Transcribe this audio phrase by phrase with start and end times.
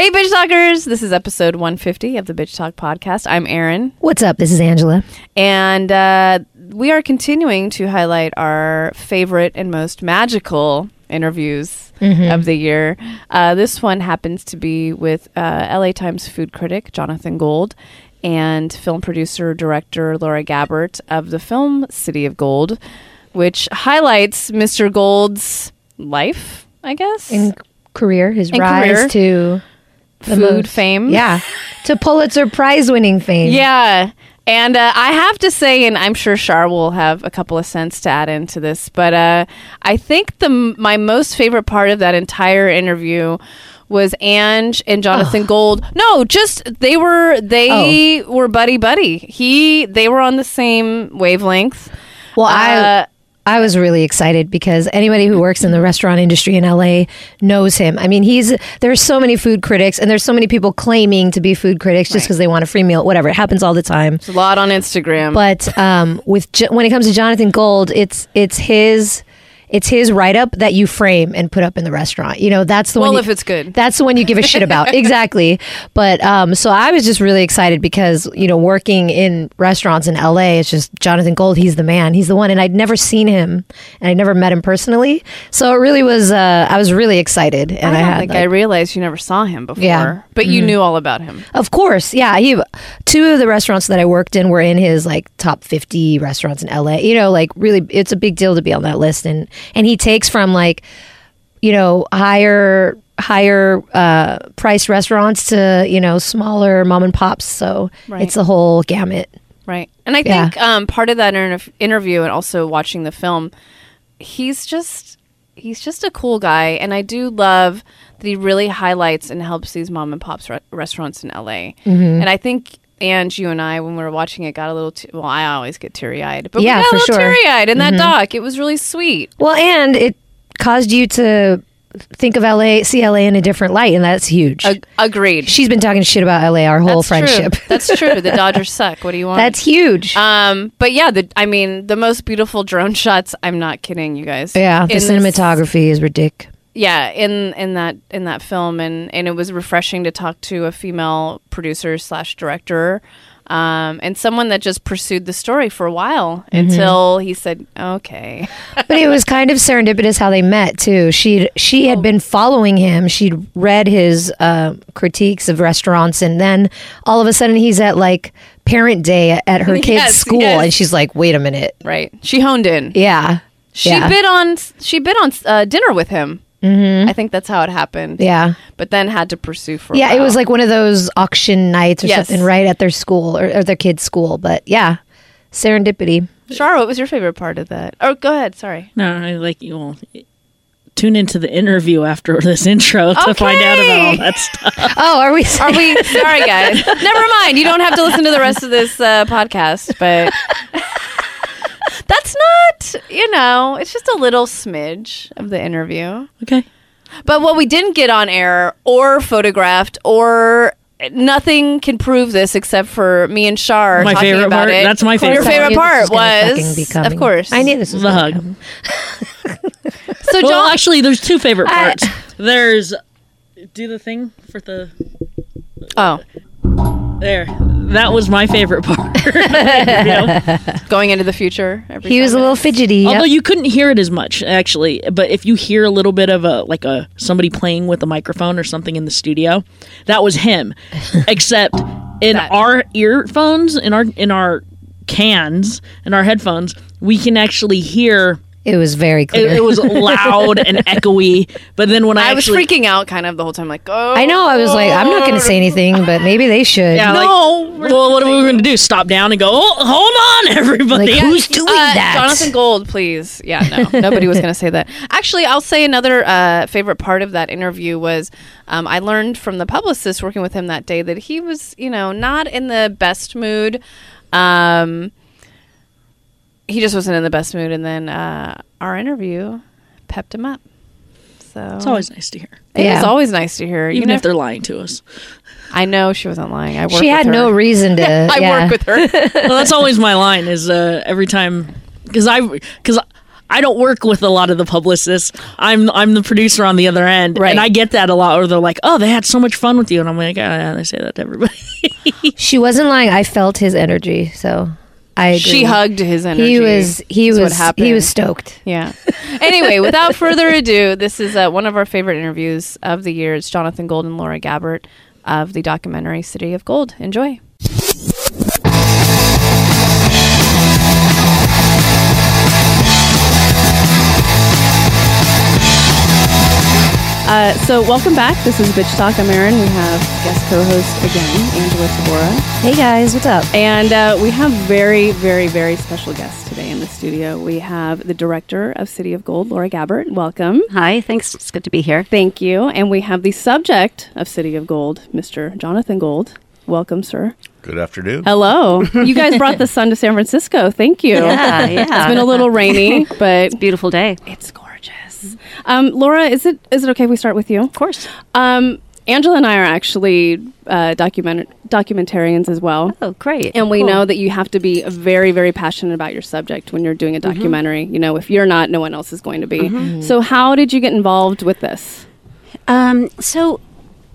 [0.00, 0.86] Hey, Bitch Talkers!
[0.86, 3.26] This is episode 150 of the Bitch Talk podcast.
[3.28, 4.38] I'm Erin, What's up?
[4.38, 5.04] This is Angela.
[5.36, 6.38] and uh,
[6.70, 12.96] we are continuing to highlight our favorite and most magical interviews of the year.
[13.28, 17.74] Uh, this one happens to be with uh, LA Times food critic Jonathan Gold
[18.24, 22.78] and film producer director Laura Gabbert of the film City of Gold,
[23.34, 24.90] which highlights Mr.
[24.90, 27.30] Gold's life, I guess.
[27.30, 27.54] In
[27.92, 29.08] career, his rise career.
[29.10, 29.62] to
[30.20, 31.10] the Food most- fame.
[31.10, 31.40] Yeah,
[31.84, 33.52] to Pulitzer Prize winning fame.
[33.52, 34.12] Yeah.
[34.46, 37.66] And uh, I have to say, and I'm sure Shar will have a couple of
[37.66, 39.46] cents to add into this, but uh,
[39.82, 43.36] I think the my most favorite part of that entire interview
[43.88, 45.84] was Ange and Jonathan Gold.
[45.94, 48.32] No, just they were they Oh.
[48.32, 49.18] were buddy buddy.
[49.18, 51.88] He they were on the same wavelength.
[52.36, 53.06] Well, Uh,
[53.46, 57.04] I was really excited because anybody who works in the restaurant industry in LA
[57.40, 57.98] knows him.
[57.98, 61.40] I mean, he's there's so many food critics and there's so many people claiming to
[61.40, 63.04] be food critics just because they want a free meal.
[63.04, 64.14] Whatever, it happens all the time.
[64.14, 65.34] It's a lot on Instagram.
[65.34, 69.22] But um, with when it comes to Jonathan Gold, it's it's his
[69.70, 72.40] it's his write up that you frame and put up in the restaurant.
[72.40, 73.14] You know, that's the well, one.
[73.14, 73.72] you- if it's good.
[73.72, 74.92] that's the one you give a shit about.
[74.94, 75.60] exactly.
[75.94, 80.14] But um, so I was just really excited because, you know, working in restaurants in
[80.16, 82.14] LA, it's just Jonathan Gold, he's the man.
[82.14, 82.50] He's the one.
[82.50, 83.64] And I'd never seen him
[84.00, 85.22] and I'd never met him personally.
[85.52, 87.70] So it really was, uh, I was really excited.
[87.70, 89.84] And I, I had, think like- I realized you never saw him before.
[89.84, 90.22] Yeah.
[90.34, 91.44] But you knew all about him.
[91.54, 92.12] of course.
[92.12, 92.38] Yeah.
[92.38, 92.60] He,
[93.04, 96.62] two of the restaurants that I worked in were in his like top 50 restaurants
[96.64, 96.96] in LA.
[96.96, 99.26] You know, like really, it's a big deal to be on that list.
[99.26, 100.82] And, and he takes from like,
[101.62, 107.44] you know, higher higher uh price restaurants to, you know, smaller mom and pops.
[107.44, 108.22] So Right.
[108.22, 109.28] it's the whole gamut.
[109.66, 109.90] Right.
[110.06, 110.48] And I Yeah.
[110.50, 113.50] think um, part of that inter- interview and also watching the film,
[114.18, 115.18] he's just
[115.54, 117.84] he's just a cool guy, and I do love
[118.18, 121.74] that he really highlights and helps these mom and pops re- restaurants in LA.
[121.84, 122.20] Mm-hmm.
[122.20, 122.78] And I think.
[123.00, 124.92] And you and I, when we were watching it, got a little.
[124.92, 127.14] T- well, I always get teary eyed, but Yeah, we got a little sure.
[127.24, 127.34] Mm-hmm.
[127.34, 128.34] teary eyed in that doc.
[128.34, 129.32] It was really sweet.
[129.38, 130.16] Well, and it
[130.58, 131.62] caused you to
[132.14, 134.64] think of LA, see LA in a different light, and that's huge.
[134.64, 135.48] Ag- agreed.
[135.48, 137.52] She's been talking shit about LA our whole That's friendship.
[137.54, 137.64] True.
[137.68, 138.20] That's true.
[138.20, 139.02] The Dodgers suck.
[139.02, 139.38] What do you want?
[139.38, 140.14] That's huge.
[140.16, 143.34] Um, but yeah, the I mean, the most beautiful drone shots.
[143.42, 144.54] I'm not kidding, you guys.
[144.54, 146.54] yeah, the In this- cinematography is ridiculous.
[146.74, 150.64] Yeah in in that in that film and and it was refreshing to talk to
[150.66, 153.02] a female producer slash director
[153.48, 156.70] um, and someone that just pursued the story for a while Mm-hmm.
[156.70, 161.10] until he said okay but it was kind of serendipitous how they met too.
[161.10, 161.90] She she Oh.
[161.90, 163.08] had been following him.
[163.08, 166.70] She'd read his uh, critiques of restaurants, and then
[167.04, 168.32] all of a sudden he's at like
[168.64, 170.62] parent day at her kid's Yes, school, yes.
[170.62, 173.40] and she's like, "Wait a minute, right she honed in yeah,
[173.72, 174.08] she yeah.
[174.08, 177.08] bid on she bid on uh, dinner with him mm-hmm.
[177.08, 180.12] i think that's how it happened yeah." but then had to pursue for a Yeah,
[180.12, 182.28] it was like one of those auction nights or Yes.
[182.28, 184.38] something, right at their school or, or their kid's school.
[184.38, 184.96] But yeah,
[185.52, 186.28] serendipity.
[186.50, 189.62] Shar, what was your favorite part of that oh go ahead sorry No, I like
[189.62, 189.96] you will
[190.96, 194.74] tune into the interview after this intro to find out about all that stuff.
[194.98, 195.44] Oh, are we?
[195.60, 196.84] Are we sorry, guys?
[196.84, 197.56] Never mind.
[197.56, 200.32] You don't have to listen to the rest of this uh, podcast, but
[200.72, 200.79] that's not.
[203.10, 206.28] You know, it's just a little smidge of the interview.
[206.42, 206.64] Okay.
[207.24, 210.74] But what we didn't get on air or photographed or
[211.10, 214.70] nothing can prove this except for me and Shar My talking favorite about part?
[214.70, 214.84] it.
[214.84, 217.52] That's my Of course Your favorite I favorite knew this part was was, of course,
[217.52, 218.32] I knew this was The hug.
[218.34, 218.56] come.
[220.22, 222.06] So, Well, John, actually, there's two favorite I- parts.
[222.36, 222.94] There's
[223.74, 224.90] do the thing for the
[225.96, 226.20] oh,
[227.20, 227.46] there.
[227.90, 229.10] That was my favorite part.
[229.30, 230.78] Yeah.
[230.88, 231.84] going into the future.
[231.90, 233.06] every He was a little fidgety.
[233.06, 233.34] Although yep.
[233.34, 235.02] you couldn't hear it as much, actually.
[235.12, 238.06] But if you hear a little bit of a like a somebody playing with a
[238.06, 239.62] microphone or something in the studio,
[240.06, 240.74] that was him.
[241.28, 241.78] Except
[242.22, 244.64] in That- our earphones, in our in our
[245.06, 248.38] cans, in our headphones, we can actually hear.
[248.62, 249.48] It was very clear.
[249.48, 251.48] it was loud and echoey.
[251.76, 253.88] But then when I, I was actually, freaking out kind of the whole time, like,
[253.88, 254.46] oh, I know.
[254.46, 256.96] I was like, I'm not going to say anything, but maybe they should.
[256.96, 258.76] Yeah, No, we're well, what are we going to do?
[258.76, 259.48] Stop down and go?
[259.50, 261.12] Oh, hold on, everybody.
[261.12, 262.18] Like, who's doing Uh, that?
[262.20, 263.40] Jonathan Gold, please.
[263.44, 263.60] Yeah,
[263.92, 264.90] no, nobody was going to say that.
[265.10, 268.30] Actually, I'll say another uh, favorite part of that interview was
[268.68, 271.88] um, I learned from the publicist working with him that day that he was, you
[271.88, 273.82] know, not in the best mood.
[274.34, 275.12] Um,
[276.70, 279.60] he just wasn't in the best mood, and then uh, our interview
[280.08, 280.60] pepped him up.
[281.52, 282.98] So It's always nice to hear, it Yeah.
[282.98, 283.90] is always nice to hear.
[283.90, 285.02] even you if they're lying to us.
[285.72, 286.78] I know she wasn't lying.
[286.78, 287.42] I work she had with her.
[287.42, 288.02] no reason to.
[288.32, 288.62] I yeah.
[288.62, 288.96] work with her.
[289.48, 290.46] well, that's always my line.
[290.48, 291.74] Is uh, every time
[292.04, 292.98] because I because
[293.48, 295.32] I don't work with a lot of the publicists.
[295.58, 297.50] I'm I'm the producer on the other end, Right.
[297.50, 298.38] and I get that a lot.
[298.38, 300.74] Where they're like, "Oh, they had so much fun with you," and I'm like, "Yeah,
[300.76, 301.52] I say that to everybody."
[302.36, 303.08] She wasn't lying.
[303.10, 304.70] I felt his energy, so
[305.16, 305.38] I agree.
[305.38, 306.48] She hugged his energy.
[306.48, 307.02] He was.
[307.08, 307.60] He was.
[307.76, 308.60] He was stoked.
[308.64, 308.92] Yeah.
[309.40, 313.34] Anyway, without further ado, this is uh, one of our favorite interviews of the year.
[313.34, 314.84] It's Jonathan Gold and Laura Gabbert
[315.24, 316.94] of the documentary City of Gold.
[316.98, 317.40] Enjoy.
[327.30, 328.36] Uh, so, welcome back.
[328.42, 329.16] This is Bitch Talk.
[329.20, 329.54] I'm Erin.
[329.54, 332.40] We have guest co-host again, Angela Tabora.
[332.60, 333.44] Hey guys, what's up?
[333.54, 337.38] And uh, we have very, very, very special guests today in the studio.
[337.38, 340.10] We have the director of City of Gold, Laura Gabbert.
[340.10, 340.60] Welcome.
[340.72, 341.32] Hi, thanks.
[341.36, 342.02] It's good to be here.
[342.02, 342.68] Thank you.
[342.70, 345.56] And we have the subject of City of Gold, Mr.
[345.56, 346.36] Jonathan Gold.
[346.66, 347.36] Welcome, sir.
[347.62, 348.24] Good afternoon.
[348.24, 348.82] Hello.
[348.94, 350.72] you guys brought the sun to San Francisco.
[350.72, 351.14] Thank you.
[351.14, 351.82] Yeah, yeah.
[351.82, 354.16] It's been a little rainy, but Beautiful day.
[354.26, 354.50] it's
[355.22, 355.36] gorgeous.
[355.64, 357.62] Um, Laura, is it is it okay if we start with you?
[357.62, 358.08] Of course.
[358.34, 362.92] Um, Angela and I are actually uh, document documentarians as well.
[363.02, 363.56] Oh, great.
[363.56, 363.88] And we Cool.
[363.88, 367.16] know that you have to be very, very passionate about your subject when you're doing
[367.16, 367.84] a documentary.
[367.84, 370.02] You know, if you're not, no one else is going to be.
[370.02, 372.06] So, how did you get involved with this?
[372.68, 373.60] Um, so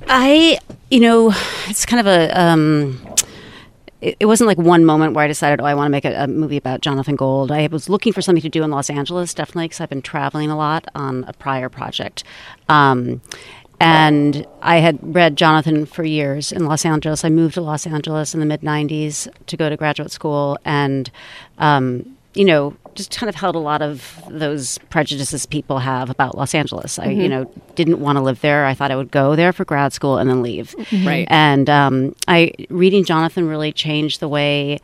[0.08, 0.60] I,
[0.92, 1.34] you know,
[1.68, 2.40] it's kind of a.
[2.40, 3.05] Um,
[4.06, 6.24] it, it wasn't like one moment where I decided, oh, I want to make a,
[6.24, 7.52] a movie about Jonathan Gold.
[7.52, 10.52] I was looking for something to do in Los Angeles, definitely, because I've been traveling
[10.52, 12.24] a lot on a prior project.
[12.70, 13.22] Um,
[13.80, 17.26] and I had read Jonathan for years in Los Angeles.
[17.26, 20.58] I moved to Los Angeles in the mid 90s to go to graduate school.
[20.64, 21.10] And,
[21.58, 26.38] um, you know, just kind of held a lot of those prejudices people have about
[26.38, 27.00] Los Angeles.
[27.00, 28.66] I, you know, didn't want to live there.
[28.66, 30.76] I thought I would go there for grad school and then leave.
[31.06, 31.28] Right.
[31.30, 34.80] And um, I reading Jonathan really changed the way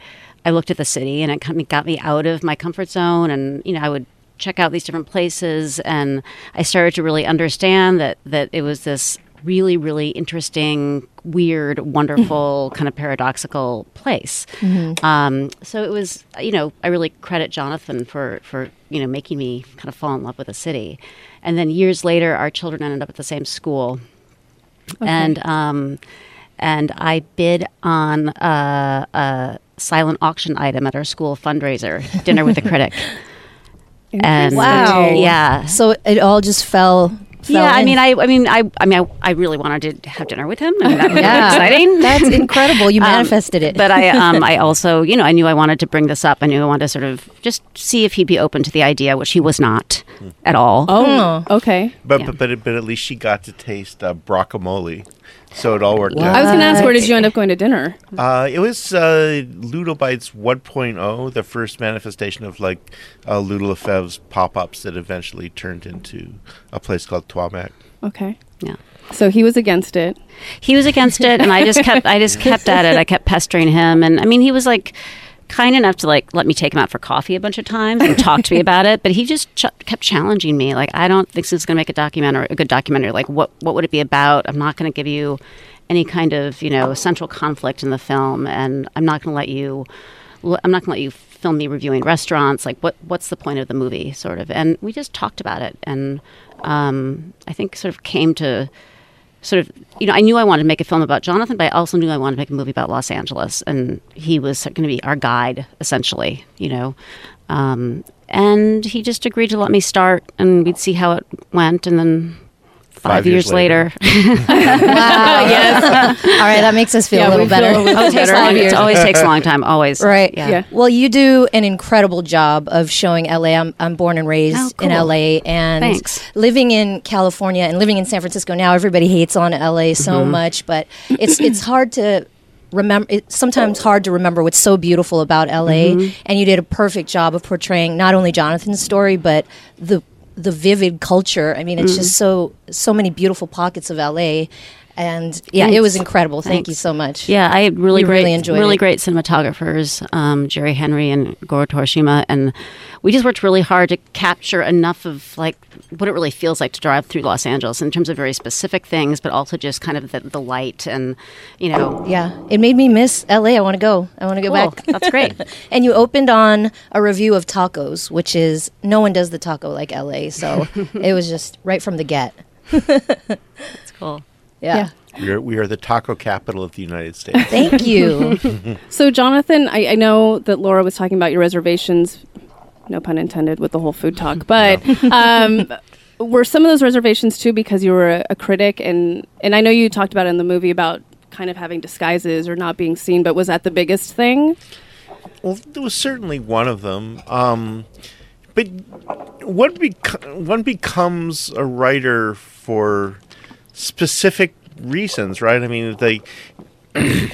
[0.45, 2.89] I looked at the city, and it kind of got me out of my comfort
[2.89, 3.30] zone.
[3.30, 4.06] And you know, I would
[4.38, 6.24] check out these different places, and
[6.56, 12.72] I started to really understand that that it was this really, really interesting, weird, wonderful,
[12.76, 14.46] kind of paradoxical place.
[15.04, 19.38] Um, so it was, you know, I really credit Jonathan for for you know making
[19.38, 21.00] me kind of fall in love with the city.
[21.44, 24.00] And then years later, our children ended up at the same school,
[25.00, 26.00] and um,
[26.60, 32.58] and I bid on a, a silent auction item at our school fundraiser, dinner with
[32.58, 32.94] a critic.
[34.14, 35.14] And Wow.
[35.14, 37.18] yeah, So it all just fell.
[37.44, 37.72] Fell yeah.
[37.72, 40.48] I mean, I, I mean, I, I mean, I, I really wanted to have dinner
[40.48, 40.74] with him.
[40.82, 41.48] I mean, that was Yeah.
[41.48, 42.00] exciting.
[42.00, 42.90] That's incredible.
[42.92, 43.76] You Um, manifested it.
[43.78, 46.38] But I, um, I also, you know, I knew I wanted to bring this up.
[46.42, 48.84] I knew I wanted to sort of just see if he'd be open to the
[48.84, 50.04] idea, which he was not
[50.46, 50.86] at all.
[50.90, 51.94] Oh, okay.
[52.06, 52.26] But, Yeah.
[52.28, 55.06] but but but at least she got to taste uh, brockamole,
[55.53, 56.36] so it all worked I out.
[56.36, 57.95] was going to ask, where did you end up going to dinner?
[58.18, 62.92] Uh, it was uh, Ludo Bites 1.0, the first manifestation of like
[63.27, 66.33] uh, Ludo Lefebvre's pop-ups that eventually turned into
[66.71, 67.71] a place called Trois Mec.
[68.03, 68.38] Okay.
[68.62, 68.75] Yeah.
[69.12, 70.18] So he was against it.
[70.62, 73.25] he was against it and i just kept i just kept at it i kept
[73.25, 74.94] pestering him and i mean he was like
[75.51, 78.01] kind enough to like let me take him out for coffee a bunch of times
[78.01, 81.07] and talk to me about it but he just ch- kept challenging me like i
[81.07, 83.75] don't think this is going to make a documentary a good documentary like what what
[83.75, 84.48] would it be about?
[84.48, 85.38] I'm not going to give you
[85.89, 89.36] any kind of you know central conflict in the film and i'm not going to
[89.36, 89.86] let you
[90.63, 93.59] i'm not going to let you film me reviewing restaurants like what what's the point
[93.59, 94.13] of the movie?
[94.13, 96.21] sort of and we just talked about it and
[96.63, 98.69] um, i think sort of came to
[99.42, 101.66] sort of, you know, I knew I wanted to make a film about Jonathan, but
[101.66, 104.64] I also knew I wanted to make a movie about Los Angeles, and he was
[104.64, 106.95] going to be our guide, essentially, you know.
[107.50, 111.88] Um, and he just agreed to let me start, and we'd see how it went,
[111.88, 112.38] and then
[113.02, 114.42] five, Five years, years later, later.
[114.48, 114.56] wow.
[115.48, 116.24] yes.
[116.24, 117.80] All right, that makes us feel Yeah, a little we feel better.
[117.80, 118.58] a little it takes better.
[118.58, 119.64] It always takes a long time.
[119.64, 120.34] Always, Right.
[120.38, 120.50] Yeah.
[120.50, 120.64] Yeah.
[120.72, 123.50] Well, you do an incredible job of showing LA.
[123.60, 124.92] I'm, I'm born and raised Oh, in.
[124.92, 126.22] LA and Thanks.
[126.36, 128.74] living in California and living in San Francisco now.
[128.74, 130.31] Everybody hates on LA so Mm-hmm.
[130.31, 132.26] much, but it's it's hard to
[132.72, 133.08] remember.
[133.10, 135.96] It's sometimes hard to remember what's so beautiful about LA.
[135.96, 136.22] Mm-hmm.
[136.26, 139.46] And you did a perfect job of portraying not only Jonathan's story but
[139.78, 140.02] the
[140.35, 141.56] the vivid culture.
[141.57, 141.97] I mean, it's Mm.
[141.97, 144.47] just so so many beautiful pockets of LA.
[144.98, 146.42] And yeah, it was incredible.
[146.42, 147.30] Thank you so much.
[147.30, 148.60] Yeah, I really We great, really enjoyed it.
[148.60, 148.80] really it.
[148.80, 152.54] great cinematographers, um, Jerry Henry and Goro Torishima, and
[153.02, 155.57] we just worked really hard to capture enough of like
[155.98, 158.86] what it really feels like to drive through Los Angeles in terms of very specific
[158.86, 161.16] things, but also just kind of the, the light and
[161.60, 162.04] you know.
[162.07, 163.52] Yeah, it made me miss LA.
[163.56, 164.07] I want to go.
[164.19, 164.71] I want to go Cool.
[164.71, 164.86] back.
[164.86, 165.33] That's great.
[165.71, 169.69] and you opened on a review of tacos, which is no one does the taco
[169.69, 170.30] like LA.
[170.30, 172.33] So it was just right from the get.
[172.74, 174.24] It's cool.
[174.61, 174.75] Yeah.
[174.77, 174.89] Yeah.
[175.19, 177.44] We are, we are the taco capital of the United States.
[177.49, 178.39] Thank you.
[178.89, 182.25] So, Jonathan, I, I know that Laura was talking about your reservations
[182.91, 184.45] no pun intended with the whole food talk.
[184.51, 185.71] But um,
[186.19, 189.61] were some of those reservations too because you were a, a critic and and I
[189.61, 191.01] know you talked about in the movie about
[191.31, 194.57] kind of having disguises or not being seen, but was that the biggest thing?
[195.41, 197.21] Well, it was certainly one of them.
[197.27, 197.85] Um,
[198.53, 198.68] but
[199.44, 203.18] what bec- one becomes a writer for
[203.81, 205.61] specific reasons, right?
[205.61, 206.21] I mean, they.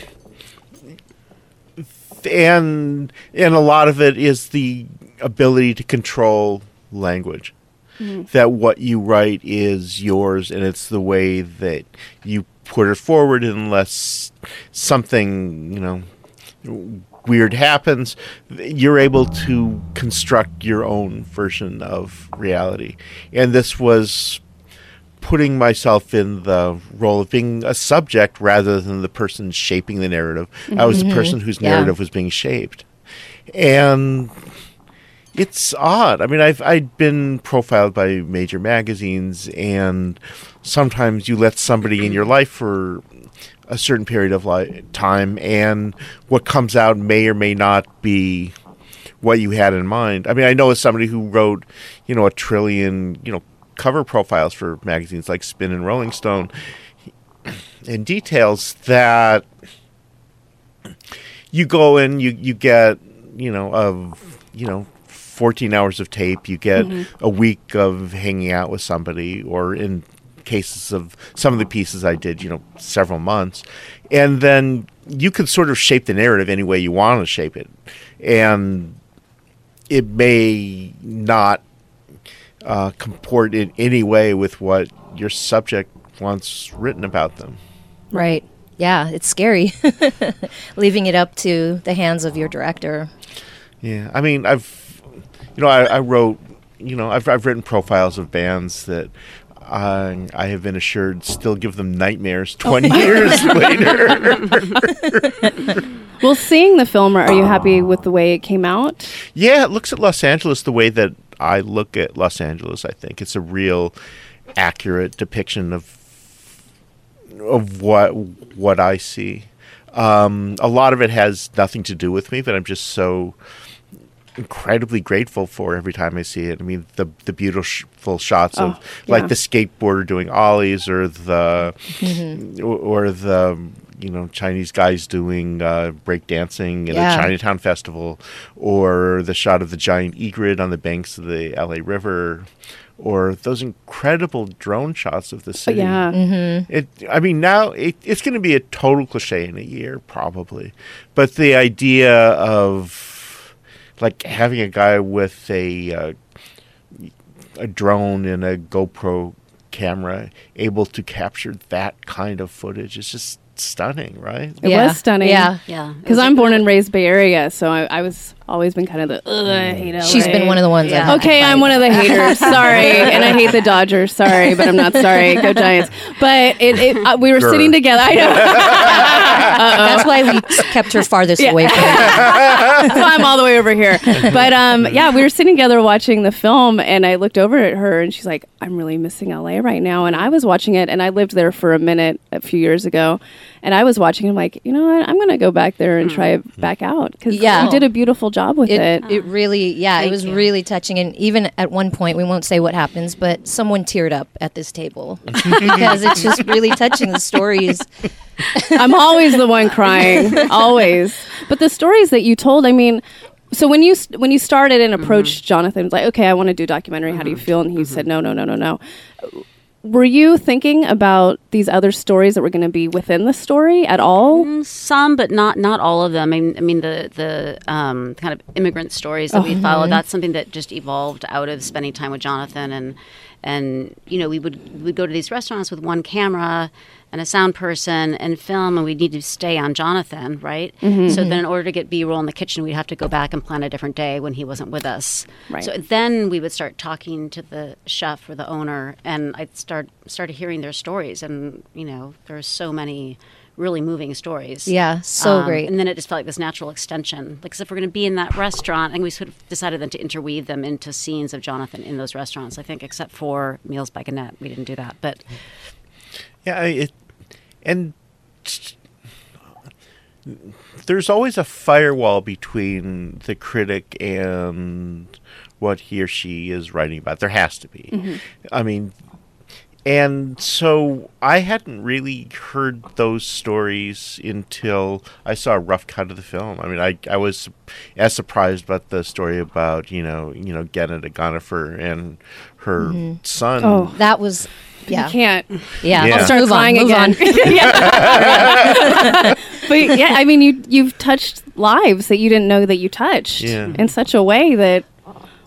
[2.30, 4.86] and and a lot of it is the
[5.22, 6.62] ability to control
[6.92, 7.54] language
[8.00, 8.24] mm-hmm.
[8.32, 11.86] that what you write is yours and it's the way that
[12.24, 14.32] you put it forward unless
[14.72, 18.16] something you know weird happens
[18.50, 22.96] you're able to construct your own version of reality
[23.32, 24.40] and this was
[25.28, 30.08] putting myself in the role of being a subject rather than the person shaping the
[30.08, 31.16] narrative i was the mm-hmm.
[31.16, 31.72] person whose Yeah.
[31.72, 32.86] narrative was being shaped
[33.54, 34.30] and
[35.38, 36.20] it's odd.
[36.20, 40.20] I mean, I've I'd been profiled by major magazines, and
[40.64, 43.04] sometimes you let somebody in your life for
[43.68, 45.94] a certain period of li- time, and
[46.28, 48.52] what comes out may or may not be
[49.22, 50.28] what you had in mind.
[50.28, 51.66] I mean, I know as somebody who wrote,
[52.08, 53.44] you know, a trillion, you know,
[53.78, 56.52] cover profiles for magazines like Spin and Rolling Stone,
[57.88, 59.46] and details that
[61.52, 63.00] you go in, you you get,
[63.36, 64.86] you know, of you know.
[65.08, 67.24] 14 hours of tape, you get mm-hmm.
[67.24, 70.02] a week of hanging out with somebody, or in
[70.46, 73.62] cases of some of the pieces I did, you know, several months.
[74.10, 77.56] And then you can sort of shape the narrative any way you want to shape
[77.56, 77.70] it.
[78.20, 79.00] And
[79.92, 81.62] it may not
[82.66, 87.58] uh, comport in any way with what your subject wants written about them.
[88.12, 88.44] Right.
[88.78, 89.74] Yeah, it's scary
[90.76, 93.10] leaving it up to the hands of your director.
[93.82, 95.02] Yeah, I mean, I've,
[95.56, 96.40] you know, I, I wrote,
[96.78, 99.10] you know, I've I've written profiles of bands that
[99.62, 104.08] I I have been assured still give them nightmares twenty years later.
[106.24, 109.08] Well, seeing the film, are you happy with the way it came out?
[109.36, 112.86] yeah, it looks at Los Angeles the way that I look at Los Angeles.
[112.86, 113.94] I think it's a real
[114.56, 115.94] accurate depiction of
[117.40, 119.46] of what what I see.
[119.94, 123.34] Um, a lot of it has nothing to do with me, but I'm just so
[124.38, 126.62] incredibly grateful for every time I see it.
[126.62, 131.74] I mean, the the beautiful shots of Oh, like the skateboarder doing ollies, or the
[132.64, 133.58] or, or the
[134.00, 137.14] you know Chinese guys doing uh, break dancing at Yeah.
[137.18, 138.20] a Chinatown festival,
[138.56, 141.82] or the shot of the giant egret on the banks of the L.A.
[141.82, 142.46] River.
[143.00, 145.78] Or those incredible drone shots of the city.
[145.78, 146.64] Yeah.
[146.68, 146.88] It.
[147.08, 150.74] I mean, now it, it's going to be a total cliche in a year, probably.
[151.14, 153.56] But the idea of
[154.02, 156.14] like having a guy with a uh,
[157.60, 159.36] a drone and a GoPro
[159.70, 164.50] camera able to capture that kind of footage is just stunning, right?
[164.62, 164.88] It yeah.
[164.88, 165.30] was stunning.
[165.30, 165.60] Yeah.
[165.68, 165.94] Yeah.
[166.00, 169.10] Because I'm born and raised Bay Area, so I, I was always been kind of
[169.10, 170.02] the, ugh, I hate LA.
[170.02, 170.90] She's been one of the ones.
[170.92, 171.00] Yeah.
[171.02, 172.40] I've had to Okay, I'm one of the haters.
[172.40, 174.16] Sorry, and I hate the Dodgers.
[174.16, 175.36] Sorry, but I'm not sorry.
[175.36, 175.90] Go Giants.
[176.20, 177.50] But it, it uh, we were Grr.
[177.52, 178.02] sitting together.
[178.04, 178.34] I know.
[178.98, 180.40] That's why we
[180.72, 182.92] kept her farthest away from it.
[182.94, 184.00] so I'm all the way over here.
[184.04, 187.76] But um, yeah, we were sitting together watching the film, and I looked over at
[187.76, 190.90] her, and she's like, "I'm really missing LA right now." And I was watching it,
[190.90, 193.20] and I lived there for a minute a few years ago,
[193.62, 194.30] and I was watching.
[194.30, 195.08] I'm like, you know what?
[195.10, 197.66] I'm going to go back there and try it back out because Yeah.
[197.66, 199.12] you did a beautiful job with It, it.
[199.12, 200.34] it really, yeah, it was you.
[200.34, 201.00] really touching.
[201.00, 204.56] And even at one point, we won't say what happens, but someone teared up at
[204.56, 207.12] this table because it's just really touching.
[207.12, 207.82] The stories,
[208.72, 211.16] I'm always the one crying, always.
[211.50, 213.02] But the stories that you told, I mean,
[213.52, 215.04] so when you when you started and mm-hmm.
[215.04, 217.16] approached Jonathan, like, okay, I want to do a documentary.
[217.16, 217.46] How do you mm-hmm.
[217.46, 217.62] feel?
[217.62, 217.94] And he mm-hmm.
[217.94, 218.80] said, no, no, no, no, no.
[219.88, 223.88] Were you thinking about these other stories that were going to be within the story
[223.88, 224.44] at all?
[224.44, 226.34] Mm, Some, but not not all of them.
[226.34, 229.88] I mean, I mean the the um, kind of immigrant stories that we follow.
[229.88, 232.96] That's something that just evolved out of spending time with Jonathan, and
[233.44, 236.70] and you know we would we would go to these restaurants with one camera
[237.12, 240.74] and a sound person and film, and we'd need to stay on Jonathan, right?
[240.82, 243.08] So then, in order to get B roll in the kitchen, we'd have to go
[243.08, 245.26] back and plan a different day when he wasn't with us.
[245.50, 245.64] Right.
[245.64, 249.90] So then we would start talking to the chef or the owner, and I'd start
[250.06, 253.18] started hearing their stories, and you know there are so many
[253.56, 254.68] really moving stories.
[254.68, 255.68] yeah, so Um, great.
[255.68, 257.40] And then it just felt like this natural extension.
[257.42, 259.82] Like, 'cause if we're going to be in that restaurant, and we sort of decided
[259.82, 262.60] then to interweave them into scenes of Jonathan in those restaurants.
[262.60, 264.98] I think, except for Meals by Genet, we didn't do that.
[265.02, 265.24] But
[266.48, 266.92] Yeah, it,
[267.62, 267.92] and
[270.86, 275.08] there's always a firewall between the critic and
[275.60, 277.20] what he or she is writing about.
[277.20, 277.90] There has to be.
[277.92, 278.16] Mm-hmm.
[278.50, 278.94] I mean,
[279.88, 286.18] and so I hadn't really heard those stories until I saw a rough cut of
[286.18, 286.60] the film.
[286.60, 287.48] I mean, I, I was
[287.96, 292.18] as surprised about the story about you know you know Genet Agonafer and
[292.58, 293.24] her mm-hmm.
[293.24, 293.64] son.
[293.64, 293.96] Oh.
[293.98, 294.50] That was
[294.88, 295.06] yeah.
[295.06, 295.46] You can't.
[295.84, 296.18] Yeah, Yeah.
[296.18, 297.12] I'll Start move crying on, move again.
[297.14, 297.20] on.
[299.70, 303.40] but yeah, I mean, you you've touched lives that you didn't know that you touched
[303.42, 303.72] Yeah.
[303.80, 304.84] in such a way that.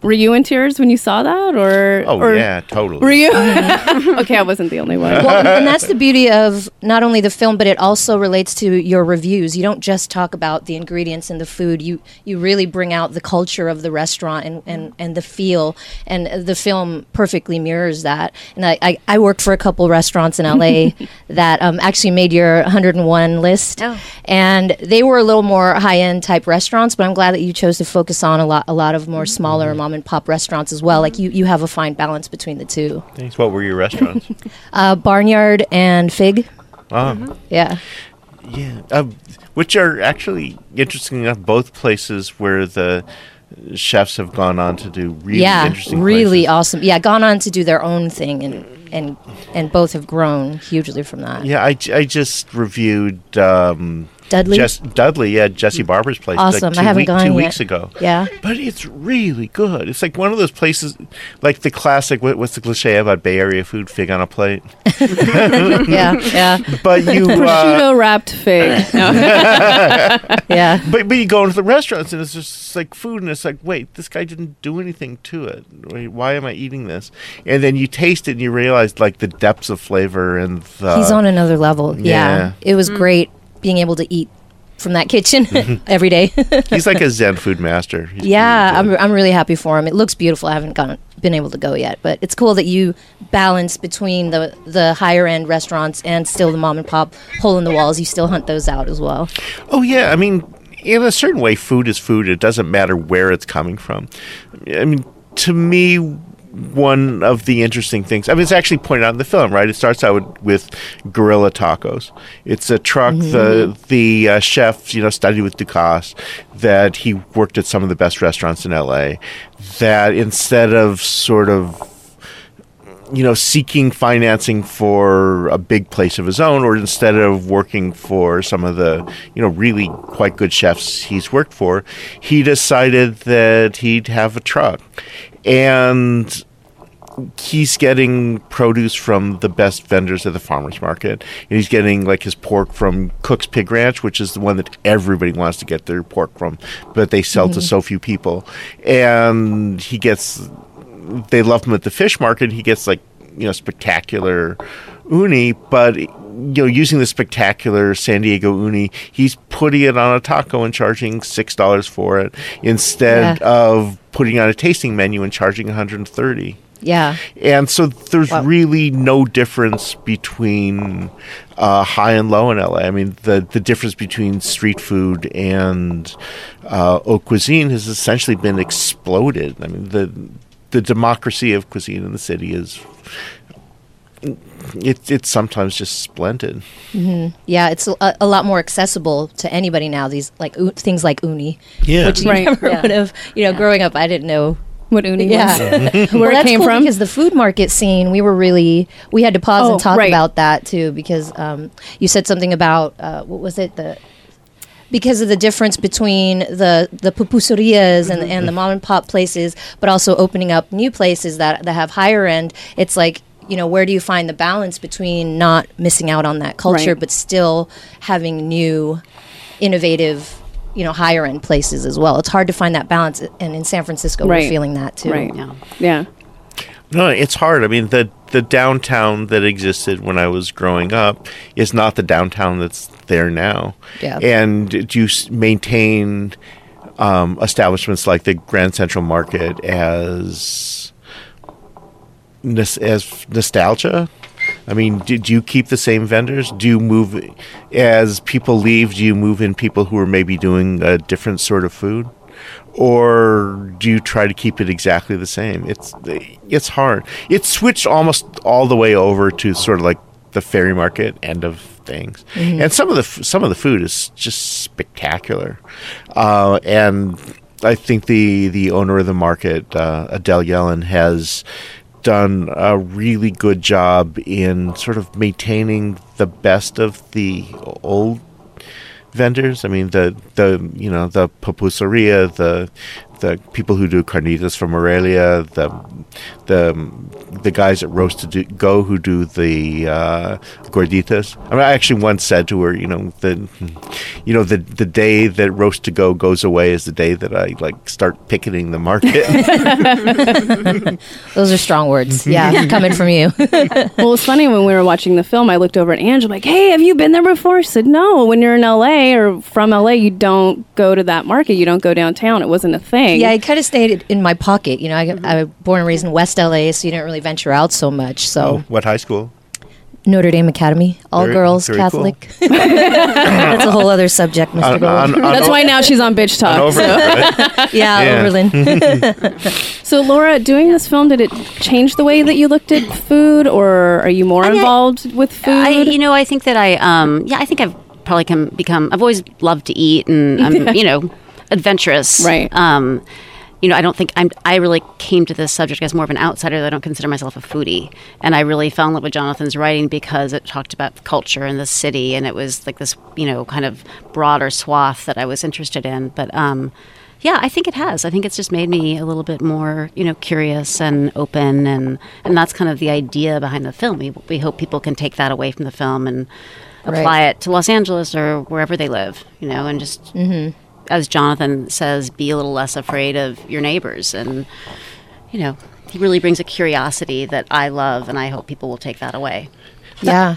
[0.03, 3.01] Were you in tears when you saw that, or Oh or yeah, totally.
[3.01, 3.31] Were you?
[4.21, 5.25] okay, I wasn't the only one.
[5.25, 8.75] well, and that's the beauty of not only the film, but it also relates to
[8.75, 9.57] your reviews.
[9.57, 11.83] You don't just talk about the ingredients and the food.
[11.83, 15.77] You you really bring out the culture of the restaurant and, and, and the feel.
[16.07, 18.35] And the film perfectly mirrors that.
[18.57, 20.91] And I, I, I worked for a couple restaurants in LA
[21.29, 23.83] that um, actually made your 101 list.
[23.83, 24.01] Oh.
[24.25, 27.53] And they were a little more high end type restaurants, but I'm glad that you
[27.53, 30.73] chose to focus on a lot a lot of more smaller mom and pop restaurants
[30.73, 31.01] as well.
[31.01, 33.03] Like you, you have a fine balance between the two.
[33.15, 33.37] Thanks.
[33.39, 34.27] What were your restaurants?
[34.73, 36.47] Uh, Barnyard and Fig.
[36.93, 37.79] oh, Yeah.
[38.49, 38.83] yeah.
[38.91, 39.17] Um,
[39.55, 41.39] which are actually interesting enough.
[41.39, 43.05] Both places where the
[43.75, 46.01] chefs have gone on to do really yeah, interesting.
[46.01, 46.49] really places.
[46.49, 46.83] awesome.
[46.83, 49.17] Yeah, gone on to do their own thing, and and
[49.55, 51.45] and both have grown hugely from that.
[51.45, 54.57] Yeah, I, I just reviewed um, Dudley.
[54.57, 56.39] Jess, Dudley, yeah, Jesse Barber's place.
[56.39, 56.71] Awesome.
[56.73, 57.37] Like I haven't week- gone two yet.
[57.37, 57.91] weeks ago.
[58.01, 58.27] Yeah.
[58.43, 59.89] but it's really good.
[59.91, 60.97] It's like one of those places,
[61.43, 62.23] like the classic.
[62.23, 63.91] What, what's the cliche about Bay Area food?
[63.91, 64.63] Fig on a plate.
[65.01, 68.87] yeah, yeah, But you, uh, wrapped fig.
[70.51, 70.81] Yeah.
[70.91, 73.59] but but you go into the restaurants and it's just like food, and it's like,
[73.63, 75.65] wait, this guy didn't do anything to it.
[75.93, 77.11] Wait, why am I eating this?
[77.47, 80.97] And then you taste it and you realize like the depths of flavor and the,
[80.97, 81.99] He's on another level.
[81.99, 82.53] Yeah, yeah.
[82.63, 83.31] it was great
[83.61, 84.29] being able to eat
[84.81, 85.85] from that kitchen mm-hmm.
[85.87, 86.27] every day.
[86.69, 88.07] He's like a Zen food master.
[88.07, 89.05] He's yeah, really I'm.
[89.05, 89.87] I'm really happy for him.
[89.87, 90.49] It looks beautiful.
[90.49, 92.95] I haven't gone been able to go yet, but it's cool that you
[93.31, 97.65] balance between the the higher end restaurants and still the mom and pop hole in
[97.65, 97.99] the walls.
[97.99, 99.29] You still hunt those out as well.
[99.71, 100.43] Oh yeah, I mean,
[100.83, 102.29] in a certain way, food is food.
[102.29, 104.09] It doesn't matter where it's coming from.
[104.67, 105.05] I mean,
[105.37, 105.99] to me,
[106.53, 108.29] one of the interesting things.
[108.29, 109.69] I mean, it's actually pointed out in the film, right?
[109.69, 110.71] It starts out with, with
[111.13, 112.11] Guerrilla Tacos.
[112.45, 113.15] It's a truck.
[113.17, 116.15] The the uh, chef, you know, studied with Ducasse.
[116.57, 119.19] That he worked at some of the best restaurants in L.A.
[119.79, 121.90] That instead of sort of
[123.13, 127.93] you know, seeking financing for a big place of his own, or instead of working
[127.93, 131.85] for some of the, you know, really quite good chefs he's worked for,
[132.21, 134.81] he decided that he'd have a truck.
[135.45, 136.45] And
[137.39, 141.25] he's getting produce from the best vendors at the farmers market.
[141.49, 144.77] And he's getting like his pork from cook's pig ranch which is the one that
[144.85, 146.59] everybody wants to get their pork from
[146.95, 147.61] but they sell to mm-hmm.
[147.61, 148.47] so few people.
[148.85, 150.49] And he gets
[151.31, 153.01] they love him at the fish market he gets like
[153.37, 154.57] you know spectacular
[155.11, 156.09] uni but you
[156.57, 161.21] know using the spectacular san diego uni he's putting it on a taco and charging
[161.23, 163.47] six dollars for it instead Yeah.
[163.49, 168.43] of putting on a tasting menu and charging 130 Yeah, and so there's Wow.
[168.43, 171.11] really no difference between
[171.59, 172.79] uh, high and low in LA.
[172.89, 176.11] I mean, the the difference between street food and
[176.67, 179.57] uh, haute cuisine has essentially been exploded.
[179.63, 180.11] I mean, the
[180.71, 182.81] the democracy of cuisine in the city is
[184.23, 186.63] it, it's sometimes just splendid.
[186.93, 187.71] yeah.
[187.71, 190.09] It's a, a lot more accessible to anybody now.
[190.09, 192.07] These like u- things like uni, Yeah.
[192.07, 192.45] which you Right.
[192.45, 192.83] never Yeah.
[192.83, 193.13] would have.
[193.35, 194.59] You know, growing up, I didn't know
[194.91, 195.47] what uni Yeah.
[195.93, 195.93] was?
[196.13, 196.83] Well, Where it came cool from?
[196.83, 199.97] because the food market scene, we were really we had to pause Oh, and talk
[199.97, 200.11] right.
[200.11, 203.97] about that too because um, you said something about uh, what was it the
[204.91, 209.55] because of the difference between the the pupuserias and and the mom and pop places,
[209.81, 212.53] but also opening up new places that that have higher end.
[212.77, 216.39] It's like you know where do you find the balance between not missing out on
[216.41, 217.01] that culture, Right.
[217.01, 217.69] but still
[218.01, 219.01] having new,
[219.61, 220.37] innovative.
[220.73, 222.21] You know, higher end places as well.
[222.21, 224.45] It's hard to find that balance, and in San Francisco, Right.
[224.45, 225.11] we're feeling that too.
[225.11, 225.35] Right.
[225.35, 225.51] Yeah.
[225.81, 226.05] Yeah.
[226.93, 227.65] No, it's hard.
[227.65, 232.03] I mean, the the downtown that existed when I was growing up is not the
[232.03, 233.75] downtown that's there now.
[234.01, 234.19] Yeah.
[234.19, 236.35] And do you maintain
[236.99, 240.93] um, establishments like the Grand Central Market as
[242.43, 244.09] as nostalgia?
[244.67, 246.51] I mean, do you keep the same vendors?
[246.53, 247.23] Do you move
[247.73, 248.95] as people leave?
[248.95, 252.09] Do you move in people who are maybe doing a different sort of food?
[252.75, 255.69] Or do you try to keep it exactly the same?
[255.69, 255.93] It's
[256.49, 257.07] it's hard.
[257.29, 259.99] It's switched almost all the way over to sort of like
[260.33, 264.11] the ferry market end of things, and some of the some of the food is
[264.15, 265.59] just spectacular,
[266.15, 267.19] uh, and
[267.63, 271.45] I think the the owner of the market, uh, Adele Yellin, has
[272.03, 277.47] done a really good job in sort of maintaining the best of the
[277.83, 278.21] old
[279.13, 279.65] vendors.
[279.65, 282.71] I mean, the the you know the pupuseria, the
[283.21, 285.69] the people who do carnitas from Morelia, the
[286.47, 286.91] the
[287.43, 290.39] the guys at Roast to do, Go who do the uh,
[290.73, 291.37] gorditas.
[291.47, 293.49] I, mean, I actually once said to her, you know, the
[294.25, 297.35] you know the the day that Roast to Go goes away is the day that
[297.35, 299.13] I like start picketing the market.
[301.35, 302.27] Those are strong words.
[302.27, 303.33] Yeah, coming from you.
[303.39, 306.45] well, it's funny when we were watching the film, I looked over at Angela, like,
[306.45, 308.25] "Hey, have you been there before?" She said, "No.
[308.25, 311.55] When you're in LA or from LA, you don't go to that market.
[311.55, 312.43] You don't go downtown.
[312.43, 314.81] It wasn't a thing." Yeah, I kind of stayed in my pocket.
[314.81, 317.21] You know, I, I was born and raised in West LA, so you didn't really
[317.21, 318.29] venture out so much.
[318.29, 319.33] So oh, what high school?
[320.07, 322.29] Notre Dame Academy, all Very- girls, very Catholic.
[322.41, 324.63] That's a whole other subject, Mr.
[324.63, 324.83] On- Gold.
[324.93, 326.55] on- on That's o- why now she's on Bitch Talk.
[326.57, 326.97] on over, so.
[326.97, 327.73] right?
[327.75, 328.21] yeah, Yeah.
[328.21, 329.39] Oberlin.
[329.83, 333.47] So, Laura, doing this film, did it change the way that you looked at food,
[333.47, 335.51] or are you more I- involved with food?
[335.53, 338.89] I, you know, I think that I, um, yeah, I think I've probably come become.
[338.93, 341.11] I've always loved to eat, and I'm, you know,
[341.51, 342.25] adventurous.
[342.25, 342.53] Right.
[342.55, 343.05] Um,
[343.63, 344.31] you know, I don't think I'm.
[344.47, 346.65] I really came to this subject as more of an outsider.
[346.65, 349.87] I don't consider myself a foodie, and I really fell in love with Jonathan's writing
[349.87, 353.45] because it talked about culture and the city, and it was like this, you know,
[353.45, 353.85] kind of
[354.15, 356.09] broader swath that I was interested in.
[356.09, 356.73] But um,
[357.21, 358.07] yeah, I think it has.
[358.07, 361.67] I think it's just made me a little bit more, you know, curious and open,
[361.67, 363.99] and and that's kind of the idea behind the film.
[363.99, 366.27] We we hope people can take that away from the film and
[366.85, 367.23] apply Right.
[367.37, 370.15] it to Los Angeles or wherever they live, you know, and just
[370.91, 374.45] as Jonathan says, be a little less afraid of your neighbors, and
[375.33, 375.57] you know,
[375.91, 379.15] he really brings a curiosity that I love, and I hope people will take that
[379.15, 379.49] away.
[380.03, 380.37] yeah.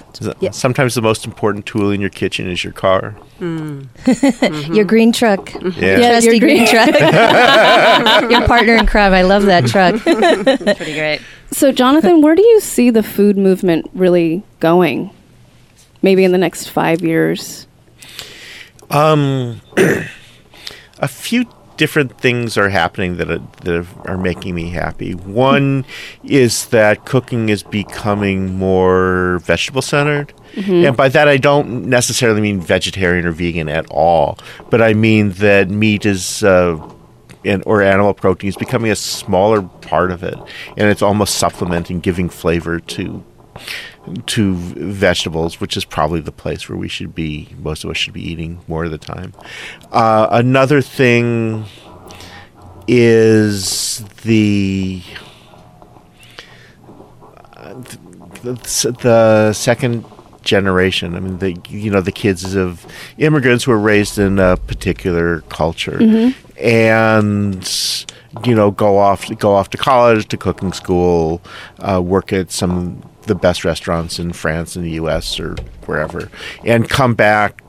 [0.52, 3.16] Sometimes the most important tool in your kitchen is your car.
[3.40, 5.54] Your green truck.
[5.54, 6.00] Yeah.
[6.00, 6.90] Yeah, your green green- truck.
[8.32, 9.14] your partner in crime.
[9.14, 9.96] I love that truck.
[10.78, 11.22] Pretty great.
[11.52, 15.10] So, Jonathan, where do you see the food movement really going?
[16.02, 17.68] Maybe in the next five years.
[18.90, 19.62] Um,
[21.04, 25.14] a few different things are happening that are, that are making me happy.
[25.16, 25.86] One
[26.24, 30.34] is that cooking is becoming more vegetable centered.
[30.86, 34.38] And by that, I don't necessarily mean vegetarian or vegan at all,
[34.70, 36.44] but I mean that meat is.
[36.44, 36.90] Uh,
[37.46, 40.38] and, or animal protein is becoming a smaller part of it,
[40.78, 43.22] and it's almost supplementing, giving flavor to
[44.26, 47.50] to vegetables, which is probably the place where we should be.
[47.60, 49.34] Most of us should be eating more of the time.
[49.92, 51.66] Uh, another thing
[52.88, 55.02] is the
[57.56, 57.74] uh,
[58.44, 60.04] the, the second
[60.44, 61.16] generation.
[61.16, 62.86] I mean, the you know the kids of
[63.18, 65.98] immigrants who are raised in a particular culture,
[66.58, 67.96] and
[68.46, 71.42] you know go off go off to college, to cooking school,
[71.80, 75.40] uh, work at some the best restaurants in France and the U.S.
[75.40, 75.56] or
[75.86, 76.30] wherever,
[76.64, 77.64] and come back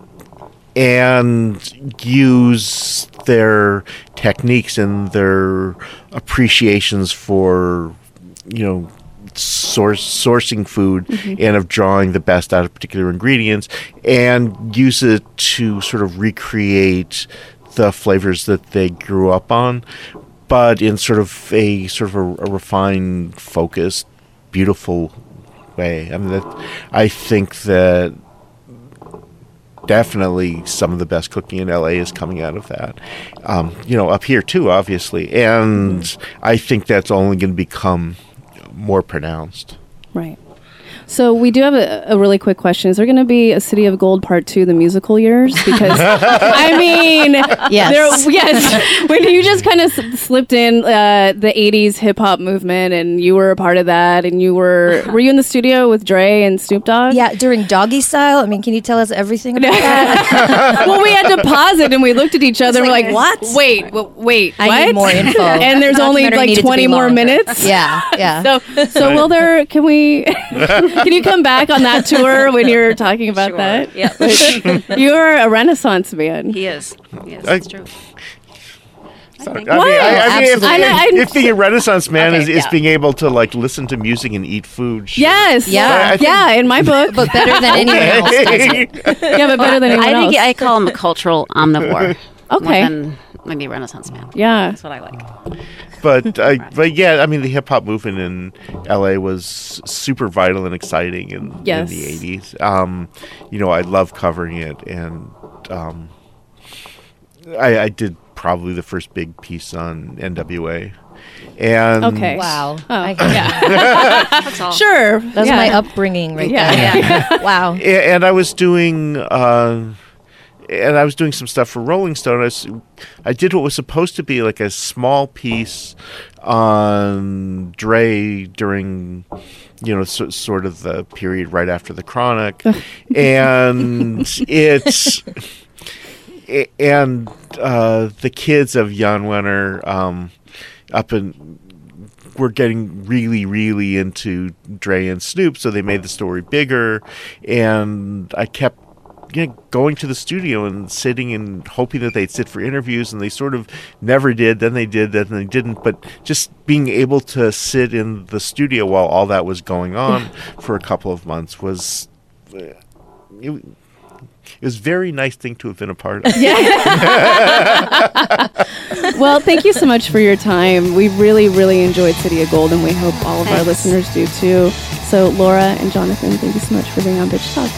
[0.77, 3.85] and use their
[4.17, 5.77] techniques and their
[6.13, 7.95] appreciations for
[8.47, 8.89] you know
[9.35, 11.35] source sourcing food mm-hmm.
[11.39, 13.69] and of drawing the best out of particular ingredients
[14.05, 17.27] and use it to sort of recreate
[17.75, 19.85] the flavors that they grew up on
[20.47, 24.07] but in sort of a sort of a, a refined focused
[24.53, 25.13] beautiful
[25.77, 28.15] way i mean that i think that
[29.87, 32.99] definitely some of the best cooking in LA is coming out of that.
[33.45, 38.17] Um, you know, up here too, obviously, and I think that's only going to become
[38.73, 39.79] more pronounced.
[40.13, 40.39] Right.
[41.07, 42.91] So we do have a, a really quick question.
[42.91, 45.55] Is there going to be a City of Gold Part Two, the musical years?
[45.65, 47.35] Because I mean,
[47.71, 47.93] Yes.
[48.25, 49.09] there, yes.
[49.09, 53.21] When you just kind of s- slipped in uh, the '80s hip hop movement, and
[53.21, 56.05] you were a part of that, and you were were you in the studio with
[56.05, 57.15] Dre and Snoop Dogg?
[57.15, 58.43] Yeah, during Doggystyle.
[58.43, 60.85] I mean, can you tell us everything about that?
[60.87, 63.07] well, we had to pause it, and we looked at each other, and we're like,
[63.07, 63.39] like, what?
[63.55, 64.87] Wait, w- wait, I what?
[64.87, 65.43] need more info.
[65.43, 67.15] And there's only like 20 more longer.
[67.15, 67.65] minutes.
[67.67, 68.43] Yeah, yeah.
[68.43, 69.67] So, so will there?
[69.67, 70.25] Can we?
[71.03, 73.57] Can you come back on that tour when you're talking about Sure.
[73.59, 73.95] that?
[73.95, 74.81] Yeah.
[74.97, 76.51] You're a Renaissance man.
[76.51, 76.97] he is.
[77.27, 77.85] Yes, I- that's true.
[79.47, 80.69] I mean, I, I mean if, Absolutely.
[80.69, 82.71] I know, I- if being a Renaissance man Okay, is, is yeah.
[82.71, 85.21] being able to like listen to music and eat food, sure.
[85.23, 85.69] Yes.
[85.69, 86.03] Yeah.
[86.07, 86.53] I think- yeah.
[86.53, 88.31] In my book, but better than anyone else.
[88.31, 90.31] does yeah, but better than anyone I else.
[90.35, 92.17] think I call him a cultural omnivore.
[92.51, 92.89] Okay.
[92.89, 94.31] More than maybe Renaissance man.
[94.35, 94.71] yeah.
[94.71, 95.21] That's what I like.
[96.05, 98.53] But I, but yeah, I mean the hip hop movement in
[98.87, 99.19] L.A.
[99.19, 101.91] was super vital and exciting in, Yes.
[101.91, 102.61] in the '80s.
[102.63, 103.09] Um,
[103.51, 105.29] you know, I love covering it, and
[105.71, 106.09] um,
[107.59, 110.93] I, I did probably the first big piece on NWA.
[111.59, 112.37] And Okay.
[112.37, 112.77] Wow.
[112.77, 113.15] Oh, I-
[114.45, 114.73] That's all.
[114.73, 115.21] Sure.
[115.21, 115.57] That's yeah.
[115.57, 117.27] my upbringing right Yeah.
[117.29, 117.39] there.
[117.43, 117.75] wow.
[117.77, 119.95] A- and I was doing uh,
[120.69, 122.41] and I was doing some stuff for Rolling Stone.
[122.41, 122.67] I, was,
[123.25, 125.95] I did what was supposed to be like a small piece
[126.43, 129.25] on Dre during
[129.83, 132.65] you know so, sort of the period right after the Chronic,
[133.15, 135.23] and it's
[136.79, 140.31] and uh, the kids of Jan Wenner um,
[140.93, 141.59] up in
[142.39, 147.03] were getting really, really into Dre and Snoop, so they made the story bigger.
[147.47, 148.84] And I kept
[149.35, 153.13] you know, going to the studio and sitting and hoping that they'd sit for interviews,
[153.13, 153.67] and they sort of
[154.01, 154.61] never did.
[154.61, 155.83] Then they did, then they didn't.
[155.83, 160.31] But just being able to sit in the studio while all that was going on
[160.61, 162.09] for a couple of months was.
[162.55, 162.59] uh,
[163.41, 163.65] It,
[164.61, 166.37] it was a very nice thing to have been a part of.
[166.37, 168.49] Yeah.
[169.19, 170.95] Well, thank you so much for your time.
[170.95, 174.27] We really, really enjoyed City of Gold, and we hope all of our listeners do
[174.27, 174.71] too.
[175.11, 177.71] So, Laura and Jonathan, thank you so much for being on Bitch Talk.